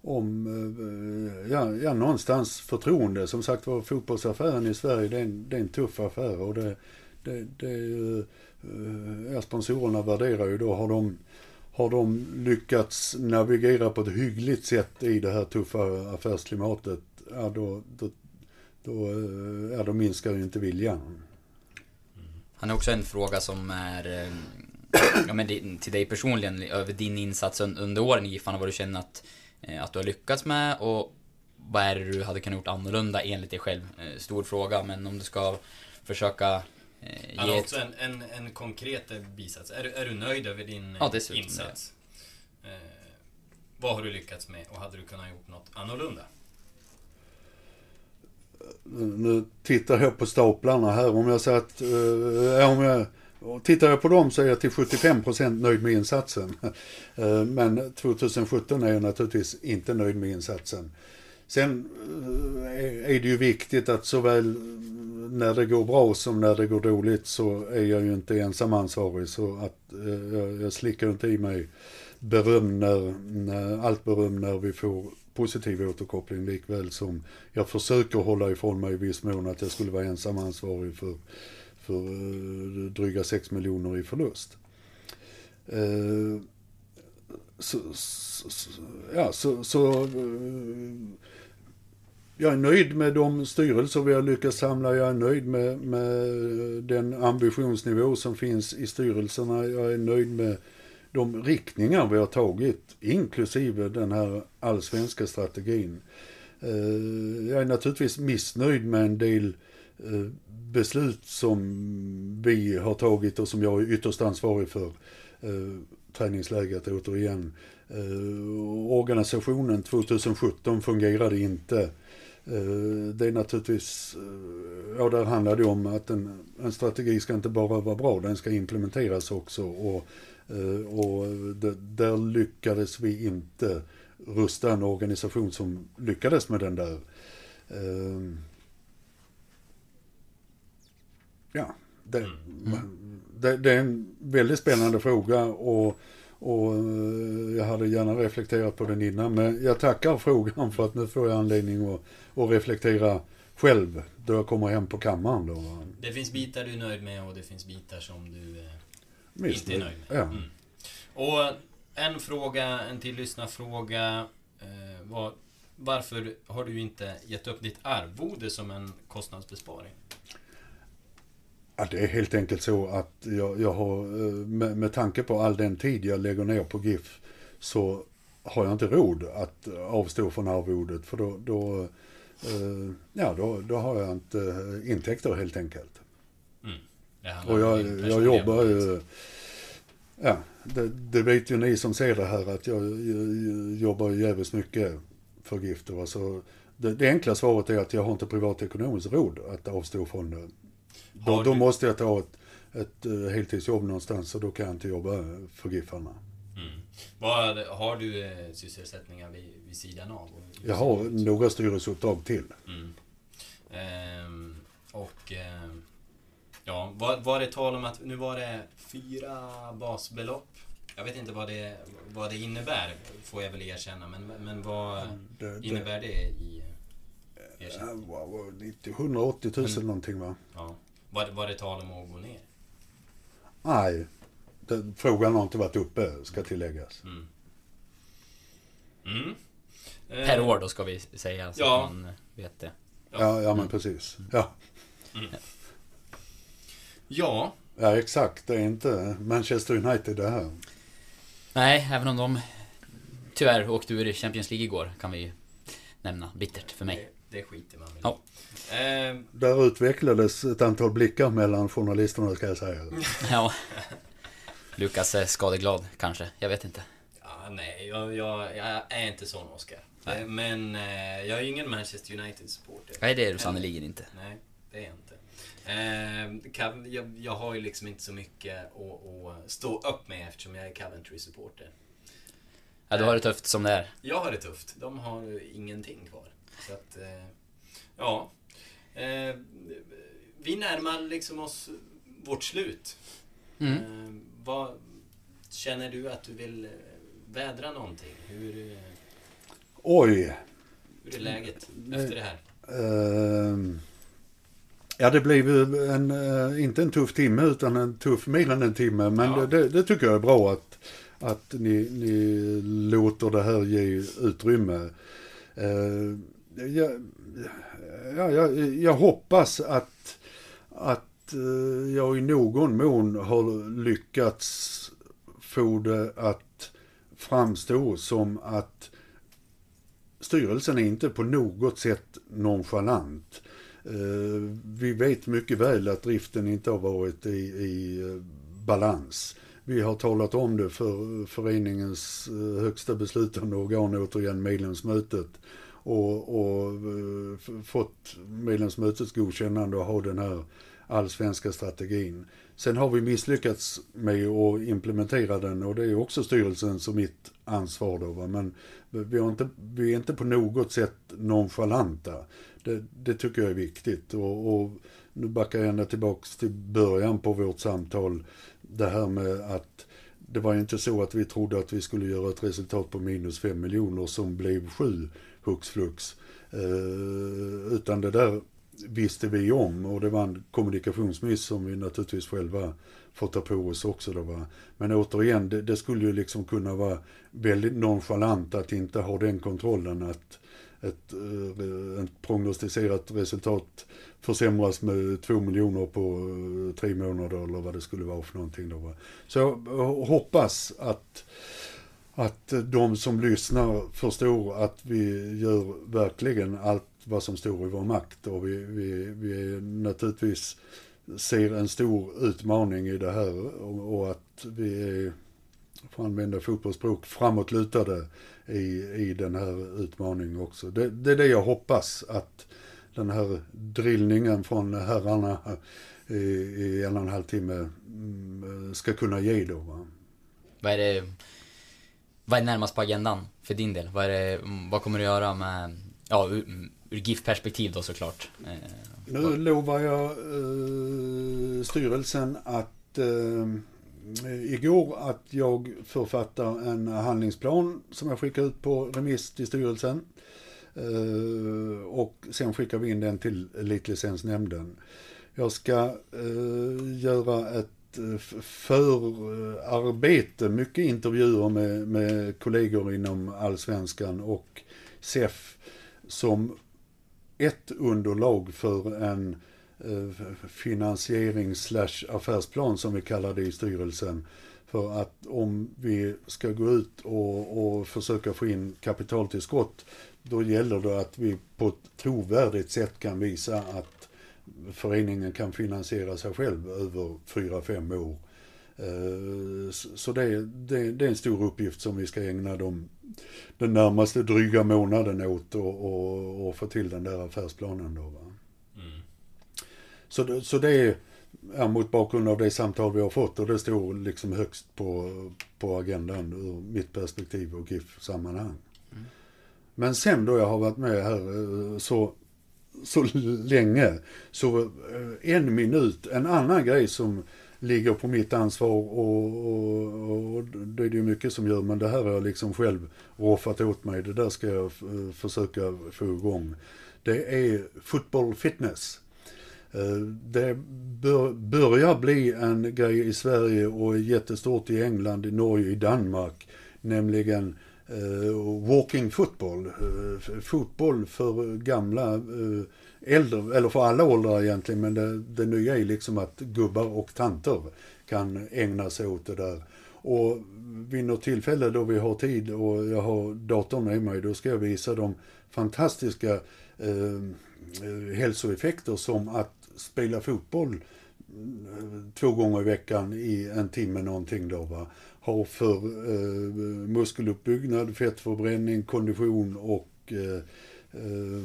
[0.03, 3.27] om eh, ja, ja, någonstans förtroende.
[3.27, 6.41] Som sagt var, fotbollsaffären i Sverige, det är en, det är en tuff affär.
[6.41, 6.77] Och det,
[7.23, 8.25] det, det är ju,
[9.33, 11.19] ja, sponsorerna värderar ju då, har de,
[11.77, 15.79] har de lyckats navigera på ett hyggligt sätt i det här tuffa
[16.15, 18.11] affärsklimatet, ja då, då,
[18.85, 21.01] då, eh, ja, då minskar ju inte viljan.
[22.57, 24.33] Han har också en fråga som är eh,
[25.29, 29.01] ja, men till dig personligen över din insats under åren i Giffarna, vad du känner
[29.01, 29.25] att,
[29.61, 31.13] eh, att du har lyckats med och
[31.57, 33.89] vad är det du hade kunnat gjort annorlunda enligt dig själv?
[34.19, 35.57] Stor fråga, men om du ska
[36.05, 36.63] försöka
[37.39, 37.61] eh, ett...
[37.61, 39.71] också en, en, en konkret bisats.
[39.71, 41.93] Är, du- är du nöjd över din Ja, insats?
[42.65, 42.71] Eh,
[43.79, 46.23] vad har du lyckats med och hade du kunnat gjort något annorlunda?
[48.85, 51.11] Nu tittar jag på staplarna här.
[51.11, 53.07] Om jag säger att, eh, om jag,
[53.63, 56.57] tittar jag på dem så är jag till 75% nöjd med insatsen.
[57.19, 60.91] Eh, men 2017 är jag naturligtvis inte nöjd med insatsen.
[61.47, 61.89] Sen
[62.65, 64.55] eh, är det ju viktigt att såväl
[65.31, 68.73] när det går bra som när det går dåligt så är jag ju inte ensam
[68.73, 69.29] ansvarig.
[69.29, 71.69] Så att eh, jag, jag slickar inte i mig
[72.19, 75.05] beröm när, när, allt beröm när vi får
[75.35, 79.91] positiv återkoppling likväl som jag försöker hålla ifrån mig i viss mån att jag skulle
[79.91, 81.15] vara ensam ansvarig för,
[81.81, 84.57] för eh, dryga 6 miljoner i förlust.
[87.59, 88.71] Så, så, så,
[89.15, 90.11] ja, så, så eh,
[92.37, 94.97] jag är nöjd med de styrelser vi har lyckats samla.
[94.97, 96.29] Jag är nöjd med, med
[96.85, 99.65] den ambitionsnivå som finns i styrelserna.
[99.67, 100.57] Jag är nöjd med
[101.13, 106.01] de riktningar vi har tagit, inklusive den här allsvenska strategin.
[106.61, 109.57] Eh, jag är naturligtvis missnöjd med en del
[109.99, 110.31] eh,
[110.73, 114.93] beslut som vi har tagit och som jag är ytterst ansvarig för.
[116.17, 117.53] Träningsläget återigen.
[117.89, 121.83] Eh, Organisationen 2017 fungerade inte.
[122.45, 127.35] Eh, Det är naturligtvis, eh, ja där handlar det om att en, en strategi ska
[127.35, 129.65] inte bara vara bra, den ska implementeras också.
[129.65, 130.07] Och,
[130.49, 131.27] eh, och
[131.57, 133.83] det, där lyckades vi inte
[134.27, 136.93] rusta en organisation som lyckades med den där.
[137.69, 138.21] Eh,
[141.53, 141.75] Ja,
[142.11, 142.31] det,
[143.37, 145.99] det, det är en väldigt spännande fråga och,
[146.39, 149.35] och eh, jag hade gärna reflekterat på den innan.
[149.35, 152.01] Men jag tackar frågan för att nu får jag anledning att,
[152.35, 153.21] att reflektera
[153.57, 155.47] själv då jag kommer hem på kammaren.
[155.47, 155.85] Då.
[156.01, 159.75] Det finns bitar du är nöjd med och det finns bitar som du eh, inte
[159.75, 160.19] är nöjd med.
[160.19, 160.23] Ja.
[160.23, 160.43] Mm.
[161.15, 161.53] Och
[161.95, 164.27] en fråga, en till lyssnarfråga.
[164.61, 165.33] Eh, var,
[165.77, 169.93] varför har du inte gett upp ditt arvode som en kostnadsbesparing?
[171.77, 175.41] Ja, det är helt enkelt så att jag, jag har, eh, med, med tanke på
[175.41, 177.21] all den tid jag lägger ner på GIF,
[177.59, 178.03] så
[178.43, 181.05] har jag inte råd att avstå från arvodet.
[181.05, 181.83] För då, då,
[182.43, 186.01] eh, ja, då, då har jag inte eh, intäkter helt enkelt.
[187.23, 189.01] Handlar Och jag, jag jobbar ju...
[190.17, 194.53] Ja, det, det vet ju ni som ser det här att jag, jag jobbar jävligt
[194.53, 195.01] mycket
[195.43, 195.91] för GIF.
[195.91, 196.43] Alltså,
[196.77, 200.49] det, det enkla svaret är att jag har inte privatekonomiskt råd att avstå från det.
[201.27, 202.37] Då, då måste jag ta ett,
[202.73, 205.11] ett eh, heltidsjobb någonstans och då kan jag inte jobba
[205.55, 206.15] för GIFarna.
[206.57, 206.81] Mm.
[207.19, 210.29] Vad, har du eh, sysselsättningar vid, vid sidan av?
[210.65, 212.45] Jag har några styrelseuppdrag till.
[212.67, 212.95] Mm.
[213.71, 214.57] Ehm,
[214.93, 215.83] och ehm,
[216.65, 220.49] ja, var, var det tal om att nu var det fyra basbelopp?
[220.97, 221.77] Jag vet inte vad det,
[222.15, 224.09] vad det innebär, får jag väl erkänna.
[224.09, 226.63] Men, men vad Det- det- innebär det i
[227.37, 228.05] eh, ersättning?
[228.09, 228.65] Ja, vad var det?
[228.65, 229.87] 90, 180 000 Mm.
[229.87, 230.35] någonting va?
[230.55, 230.75] Ja.
[231.11, 232.41] Var, var det tal om att gå ner?
[233.63, 234.07] Nej,
[234.61, 237.03] det, frågan har inte varit uppe ska tilläggas.
[237.05, 237.29] Mm.
[239.07, 239.35] Mm.
[240.09, 241.85] Eh, Per år då ska vi säga, så Ja.
[241.85, 242.71] att man vet det.
[243.11, 244.17] Ja, ja men precis.
[244.33, 244.53] Ja.
[247.09, 248.47] Ja, ja, exakt.
[248.47, 250.57] Det är inte Manchester United det här.
[251.53, 252.41] Nej, även om de
[253.35, 255.33] tyvärr åkte ur Champions League igår, kan vi ju
[256.03, 256.31] nämna.
[256.37, 257.13] Bittert för mig.
[257.31, 258.19] Det, det skiter man väl Ja.
[258.71, 262.81] Eh, Där utvecklades ett antal blickar mellan journalisterna ska jag säga.
[263.31, 263.53] Ja.
[264.77, 266.31] Lukas är skadeglad, kanske.
[266.39, 266.83] Jag vet inte.
[267.23, 269.85] ja, nej, jag, jag, jag är inte sån Oscar.
[270.07, 272.97] Eh, Men eh, jag är ju ingen Manchester United-supporter.
[273.01, 274.07] Nej, det är du sannerligen inte.
[274.17, 274.37] Nej,
[274.71, 275.15] det är jag inte.
[276.47, 279.07] Eh, kan, jag, jag har ju liksom inte så mycket att,
[279.45, 281.71] att stå upp med eftersom jag är Coventry-supporter.
[282.89, 283.91] Ja, du har det tufft som det är.
[284.01, 284.75] Jag har det tufft.
[284.81, 286.25] De har ingenting kvar.
[286.67, 287.27] Så att, eh,
[287.97, 288.31] ja.
[288.97, 289.37] Eh,
[290.43, 291.71] vi närmar liksom oss
[292.25, 292.97] vårt slut.
[293.59, 293.73] Mm.
[293.73, 294.75] Eh, vad
[295.51, 296.71] Känner du att du vill eh,
[297.33, 298.15] vädra någonting?
[298.27, 298.79] Hur, eh,
[299.83, 300.37] Oj.
[301.05, 302.39] hur är läget efter det här?
[302.69, 303.81] Ehm,
[304.99, 308.63] ja, det blev ju en, eh, inte en tuff timme utan en tuff mer än
[308.63, 309.11] en timme.
[309.11, 309.47] Men Ja.
[309.47, 310.79] det, det, det tycker jag är bra att,
[311.19, 314.91] att ni, ni låter det här ge utrymme.
[315.59, 316.19] Uh,
[316.69, 317.07] jag,
[318.17, 320.19] ja, jag, jag hoppas att,
[320.69, 324.93] att eh, jag i någon mån har lyckats
[325.41, 326.71] få det att
[327.17, 328.91] framstå som att
[330.21, 333.43] styrelsen är inte på något sätt nonchalant.
[333.85, 338.23] Eh, vi vet mycket väl att driften inte har varit i, i eh,
[338.67, 339.37] balans.
[339.65, 342.29] Vi har talat om det för föreningens
[342.61, 345.27] högsta beslutande organ, återigen medlemsmötet.
[345.87, 350.45] Och, och eh, fått medlemsmötets godkännande att ha den här
[350.87, 352.25] allsvenska strategin.
[352.57, 357.33] Sen har vi misslyckats med att implementera den och det är också styrelsens och mitt
[357.45, 358.13] ansvar då.
[358.13, 358.27] Va?
[358.27, 358.55] Men
[358.91, 362.15] vi, har inte, vi är inte på något sätt nonchalanta.
[362.65, 364.15] Det, det tycker jag är viktigt.
[364.15, 364.71] Och, och
[365.13, 368.25] nu backar jag ända tillbaks till början på vårt samtal.
[368.63, 369.87] Det här med att
[370.19, 373.39] det var inte så att vi trodde att vi skulle göra ett resultat på minus
[373.39, 375.09] 5 miljoner som blev 7
[375.47, 376.17] hux flux.
[376.51, 378.41] Eh, utan det där
[378.89, 382.75] visste vi om och det var en kommunikationsmiss som vi naturligtvis själva
[383.15, 384.13] får ta på oss också.
[384.13, 384.47] Då, va?
[384.77, 386.99] Men återigen, det, det skulle ju liksom kunna vara
[387.31, 390.39] väldigt nonchalant att inte ha den kontrollen att
[390.81, 393.87] ett, eh, ett prognostiserat resultat
[394.21, 398.69] försämras med två miljoner på eh, tre månader eller vad det skulle vara för någonting.
[398.69, 398.93] Då, va?
[399.27, 399.57] Så jag
[400.07, 401.25] hoppas att
[402.19, 407.85] att de som lyssnar förstår att vi gör verkligen allt vad som står i vår
[407.85, 410.57] makt och vi, vi, vi naturligtvis
[411.17, 415.13] ser en stor utmaning i det här och, och att vi är,
[415.91, 418.07] för att använda fotbollsspråk, framåtlutade
[418.47, 418.61] i,
[418.95, 420.71] i den här utmaningen också.
[420.71, 422.47] Det, det är det jag hoppas att
[422.95, 425.39] den här drillningen från herrarna
[426.07, 429.59] i, i en och en halv timme mm, ska kunna ge då.
[429.59, 429.87] Va?
[430.61, 431.03] Vad är det...
[432.29, 433.89] Vad är närmast på agendan för din del?
[433.89, 435.77] Vad, det, mm, vad kommer du göra med...
[436.09, 438.29] Ja, ur, ur GIF-perspektiv då såklart.
[438.47, 438.53] Eh,
[439.07, 448.19] Nu lovar jag eh, styrelsen att eh, igår att jag författar en handlingsplan som jag
[448.19, 450.01] skickar ut på remiss till styrelsen.
[450.75, 454.77] Eh, och sen skickar vi in den till Elitlicensnämnden.
[455.35, 457.76] Jag ska eh, göra ett
[458.43, 464.63] förarbete, mycket intervjuer med, med kollegor inom Allsvenskan och
[465.01, 465.57] SEF
[466.09, 466.57] som
[467.39, 469.37] ett underlag för en
[469.79, 470.11] eh,
[470.49, 474.27] finansiering slash affärsplan som vi kallar det i styrelsen.
[474.67, 479.85] För att om vi ska gå ut och, och försöka få in kapitaltillskott
[480.23, 484.09] då gäller det att vi på ett trovärdigt sätt kan visa att
[484.73, 488.17] föreningen kan finansiera sig själv över fyra fem år.
[488.77, 492.89] Eh, Så det, det, det är en stor uppgift som vi ska ägna dem
[493.59, 498.03] den närmaste dryga månaden åt och, och, och få till den där affärsplanen då.
[498.03, 498.33] Va?
[498.75, 499.01] Mm.
[500.09, 500.97] Så, så det är
[501.57, 505.11] ja, mot bakgrund av det samtal vi har fått och det står liksom högst på,
[505.59, 508.55] på agendan ur mitt perspektiv och GIF-sammanhang.
[509.75, 511.19] Men sen då jag har varit med här
[511.73, 512.13] eh, så,
[512.85, 513.07] så
[513.45, 513.99] länge,
[514.31, 517.23] så eh, en minut, en annan grej som
[517.59, 521.79] ligger på mitt ansvar och, och, och det är det ju mycket som gör, men
[521.79, 524.03] det här har jag liksom själv roffat åt mig.
[524.03, 525.61] Det där ska jag eh, försöka
[525.93, 526.55] få igång.
[527.03, 529.01] Det är football fitness.
[529.73, 530.55] Eh, det
[531.03, 535.75] bör, börjar bli en grej i Sverige och är jättestort i England, i Norge, i
[535.75, 536.49] Danmark.
[536.81, 537.55] Nämligen eh,
[537.89, 539.67] Eh, walking football.
[539.67, 542.63] Eh, fotboll för gamla, eh,
[543.01, 544.81] äldre, eller för alla åldrar egentligen.
[544.81, 547.63] Men det, det nya är liksom att gubbar och tanter
[548.09, 549.63] kan ägna sig åt det där.
[549.89, 550.39] Och
[550.89, 554.49] vid något tillfälle då vi har tid och jag har datorn med mig, då ska
[554.49, 555.15] jag visa de
[555.51, 556.35] fantastiska
[556.79, 560.81] eh, hälsoeffekter som att spela fotboll
[561.37, 564.87] mm, två gånger i veckan i en timme någonting då va.
[565.27, 565.77] Har för
[566.09, 566.51] eh,
[566.89, 570.37] muskeluppbyggnad, fettförbränning, kondition och eh,
[571.03, 571.43] eh,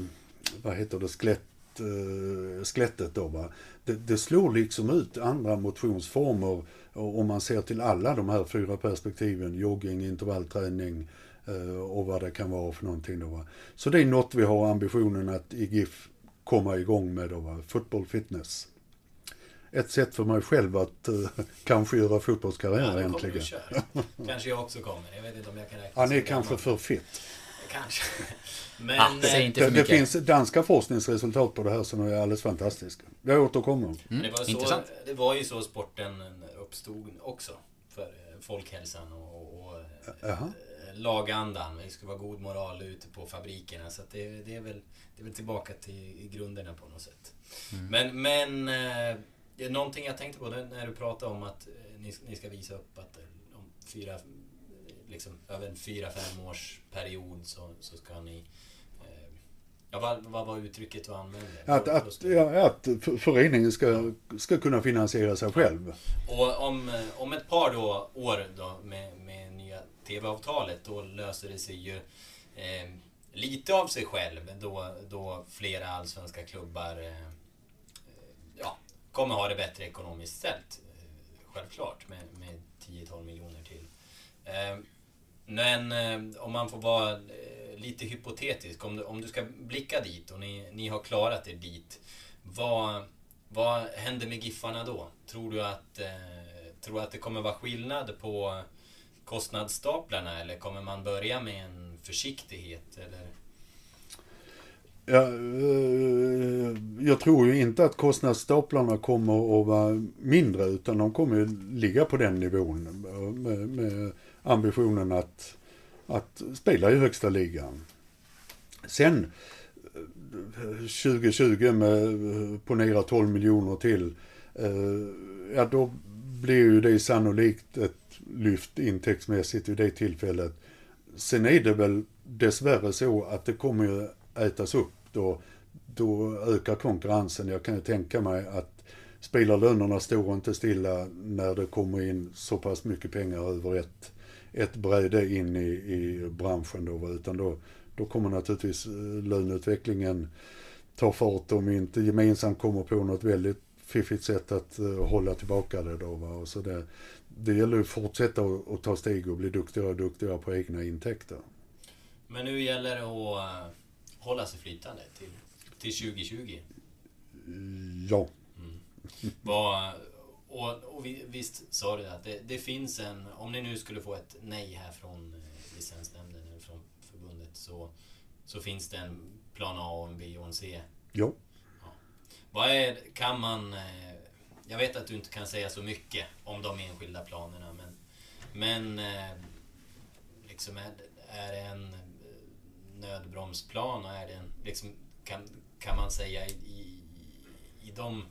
[0.63, 3.49] vad heter det, skelett, eh, skelettet då va.
[3.85, 6.63] Det, det slår liksom ut andra motionsformer
[6.93, 11.07] om man ser till alla de här fyra perspektiven, jogging, intervallträning
[11.45, 13.45] eh, och vad det kan vara för någonting då va.
[13.75, 16.09] Så det är något vi har ambitionen att i GIF
[16.43, 18.67] komma igång med då va, football fitness.
[19.71, 21.29] Ett sätt för mig själv att uh,
[21.63, 23.43] kanske göra fotbollskarriär Ja, äntligen.
[24.27, 25.15] Kanske jag också kommer.
[25.15, 26.59] Jag vet inte om jag kan räkna Han är kanske gammal.
[26.59, 27.21] för fit.
[27.71, 28.03] Kanske.
[28.79, 28.99] Men...
[28.99, 29.87] Ah, Det, det mycket.
[29.87, 33.03] finns danska forskningsresultat på det här som är alldeles fantastiska.
[33.21, 33.95] Jag återkommer.
[34.09, 34.85] Mm, det, var så, intressant.
[35.05, 36.23] det var ju så sporten
[36.59, 37.51] uppstod också.
[37.89, 39.85] För eh, folkhälsan och, och eh,
[40.21, 40.53] Jaha.
[40.93, 41.77] lagandan.
[41.77, 43.89] Det ska vara god moral ute på fabrikerna.
[43.89, 44.81] Så att det, det, är väl,
[45.15, 47.33] det är väl tillbaka till grunderna på något sätt.
[47.73, 47.85] Mm.
[47.87, 48.69] Men, men
[49.61, 52.49] det är någonting jag tänkte på när du pratade om att eh, ni, ni ska
[52.49, 54.17] visa upp att eh, om fyra,
[55.09, 58.37] liksom, över en fyra, fem års period så, så ska ni
[59.01, 59.33] eh,
[59.91, 61.47] Ja, vad, vad var uttrycket du använde?
[61.65, 65.93] Att, att, ja, att för- föreningen ska, ska kunna finansiera sig själv.
[66.29, 71.49] Och om, eh, om ett par då, år då med, med nya TV-avtalet då löser
[71.49, 71.95] det sig ju
[72.55, 72.89] eh,
[73.33, 77.31] lite av sig själv då, då flera allsvenska klubbar eh, eh,
[79.11, 80.81] kommer ha det bättre ekonomiskt ställt.
[80.97, 81.03] Eh,
[81.53, 83.87] självklart med, med 10-12 miljoner till.
[84.45, 84.77] Eh,
[85.45, 87.19] men eh, om man får vara
[87.75, 91.55] lite hypotetisk, om du, om du ska blicka dit och ni, ni har klarat er
[91.55, 91.99] dit.
[92.43, 93.03] Vad,
[93.49, 95.07] vad händer med Giffarna då?
[95.27, 95.99] Tror du att,
[96.81, 98.63] tror du att det kommer vara skillnad på
[99.25, 102.97] kostnadsstaplarna eller kommer man börja med en försiktighet?
[102.97, 103.27] Eller?
[105.13, 111.41] Ja, eh, jag tror ju inte att kostnadsstaplarna kommer att vara mindre utan de kommer
[111.41, 112.83] att ligga på den nivån
[113.43, 114.11] med, med
[114.43, 115.57] ambitionen att,
[116.07, 117.81] att spela i högsta ligan.
[118.87, 119.31] Sen
[121.03, 124.15] 2020 med ponera 12 miljoner till,
[124.55, 124.71] eh,
[125.55, 125.93] ja då
[126.41, 130.53] blir ju det sannolikt ett lyft intäktsmässigt vid det tillfället.
[131.15, 135.41] Sen är det väl dessvärre så att det kommer ju ätas upp då,
[135.95, 137.47] då ökar konkurrensen.
[137.47, 138.83] Jag kan ju tänka mig att
[139.19, 144.11] spelarlönerna står inte stilla när det kommer in så pass mycket pengar över ett,
[144.53, 147.57] ett bräde in i, i branschen då, utan då,
[147.95, 150.29] då kommer naturligtvis eh, löneutvecklingen
[150.95, 155.33] ta fart om vi inte gemensamt kommer på något väldigt fiffigt sätt att uh, hålla
[155.33, 156.15] tillbaka det då.
[156.15, 156.29] Va?
[156.29, 156.83] Och så det,
[157.27, 158.41] det gäller att fortsätta
[158.73, 161.37] att ta steg och bli duktigare och duktigare på egna intäkter.
[162.27, 163.80] Men nu gäller det att eh,
[164.21, 165.29] hålla sig flytande till,
[165.79, 166.59] till 2020.
[168.09, 168.27] Ja.
[169.41, 169.93] Vad,
[170.47, 174.01] och, och vi- visst sa du att det, det finns en, om ni nu skulle
[174.01, 176.81] få ett nej här från eh, licensnämnden eller från
[177.11, 177.89] förbundet så,
[178.45, 179.21] så finns det en
[179.53, 180.81] plan A, och en B och en C.
[181.11, 181.33] Ja.
[182.51, 184.13] Vad är, kan man, eh,
[184.67, 187.95] jag vet att du inte kan säga så mycket om de enskilda planerna men,
[188.53, 189.31] men eh,
[190.47, 190.91] liksom är,
[191.27, 191.95] är en
[193.01, 194.89] nödbromsplan och är det en, liksom,
[195.23, 195.41] kan,
[195.79, 197.01] kan man säga i, i,
[197.81, 198.23] i de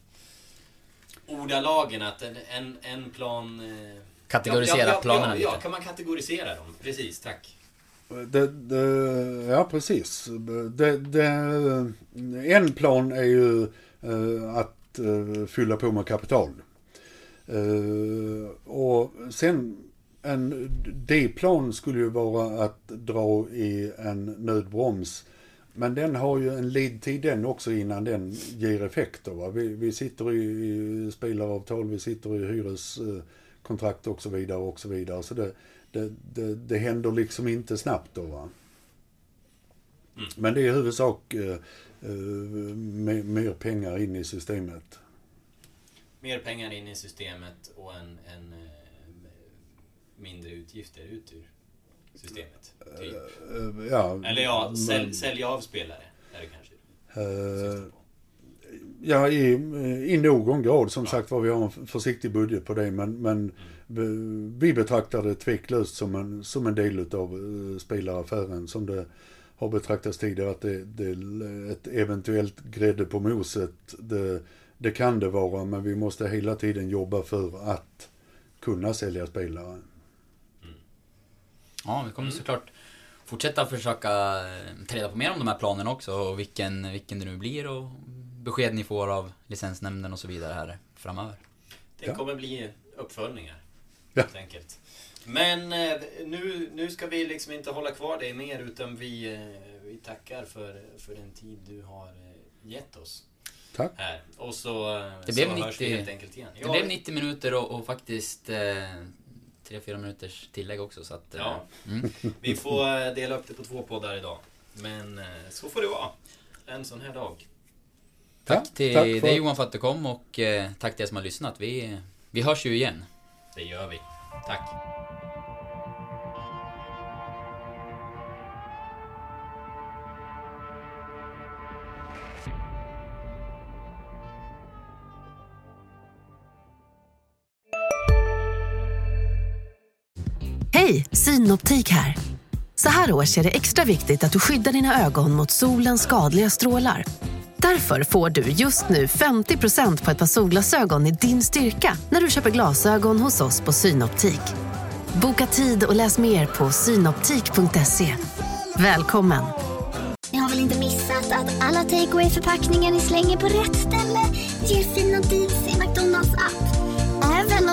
[1.26, 3.61] ordalagen att en, en, en plan...
[3.61, 5.48] eh, Kategorisera ja, ja, planerna ja, lite.
[5.48, 6.74] Ja, kan man kategorisera dem?
[6.83, 7.56] Precis, tack.
[8.09, 8.76] Det, det,
[9.48, 10.28] ja, precis.
[10.70, 11.26] Det, det,
[12.54, 13.62] en plan är ju
[14.02, 16.50] eh, att eh, fylla på med kapital.
[17.46, 19.89] Eh, och sen
[20.22, 20.70] en
[21.06, 25.24] D-plan skulle ju vara att dra i en nödbroms.
[25.72, 29.33] Men den har ju en ledtid den också innan den ger effekter.
[29.33, 29.48] Va?
[29.48, 30.44] Vi, vi sitter i,
[31.06, 35.22] i spelaravtal, vi sitter i hyreskontrakt och så vidare och så vidare.
[35.22, 35.52] Så det,
[35.92, 38.48] det, det, det händer liksom inte snabbt då va.
[40.37, 41.56] Men det är i huvudsak eh,
[42.00, 44.98] eh, mer, mer pengar in i systemet.
[46.21, 48.69] Mer pengar in i systemet och en, en eh,
[50.21, 51.50] mindre utgifter ut ur
[52.14, 52.75] systemet.
[52.98, 53.14] Typ.
[53.14, 56.02] Eh, ja, Eller ja, men- sälj, sälja av spelare.
[56.35, 56.75] Är det kanske.
[57.21, 57.83] Eh,
[59.02, 59.52] Ja, i,
[60.14, 60.92] i någon grad.
[60.92, 62.90] Som sagt var, vi har en försiktig budget på det.
[62.90, 63.52] Men, men
[64.58, 68.68] vi betraktar det tveklöst som en, som en del av uh, spelaraffären.
[68.68, 69.06] Som det
[69.56, 73.94] har betraktats tidigare att det, det är ett eventuellt grädde på moset.
[73.98, 74.42] Det,
[74.79, 78.08] det kan det vara, men vi måste hela tiden jobba för att
[78.60, 79.79] kunna sälja spelare.
[81.85, 82.70] Ja, vi kommer såklart
[83.24, 87.18] fortsätta försöka eh, ta reda på mer om de här planerna också och vilken, vilken
[87.18, 87.90] det nu blir och
[88.42, 91.37] besked ni får av licensnämnden och så vidare här framöver.
[91.98, 93.62] Det kommer bli uppföljningar.
[94.12, 94.22] Ja.
[94.22, 94.81] Helt enkelt.
[95.24, 99.40] Men eh, nu, nu ska vi liksom inte hålla kvar dig mer utan vi, eh,
[99.85, 102.14] vi tackar för, för den tid du har
[102.62, 103.24] gett oss.
[103.76, 103.92] Tack.
[103.96, 104.22] Här.
[104.37, 106.48] Och så, Det så blev hörs vi 90 helt enkelt igen.
[106.62, 108.58] Det blev 90 minuter och, och faktiskt eh,
[109.71, 111.35] 3-4 minuters tillägg också så att...
[111.35, 111.62] Eh, Ja.
[111.87, 112.10] mm.
[112.40, 114.38] Vi får eh, dela upp det på två poddar idag.
[114.75, 116.08] Men eh, så får det vara.
[116.66, 117.46] En sån här dag.
[118.44, 121.02] Tack Ja, till tack för- dig Johan för att du kom och eh, tack till
[121.02, 121.54] er som har lyssnat.
[121.60, 121.98] Vi,
[122.31, 123.04] vi hörs ju igen.
[123.54, 124.00] Det gör vi.
[124.46, 124.60] Tack.
[140.90, 142.16] Hej, Synoptik här.
[142.74, 146.50] Så här års är det extra viktigt att du skyddar dina ögon mot solens skadliga
[146.50, 147.04] strålar.
[147.56, 152.30] Därför får du just nu 50% på ett par solglasögon i din styrka när du
[152.30, 154.40] köper glasögon hos oss på Synoptik.
[155.22, 158.16] Boka tid och läs mer på synoptik.se.
[158.76, 159.44] Välkommen!
[160.32, 164.20] Ni har väl inte missat att alla takeaway förpackningar ni slänger på rätt ställe
[164.66, 165.60] ger fina deals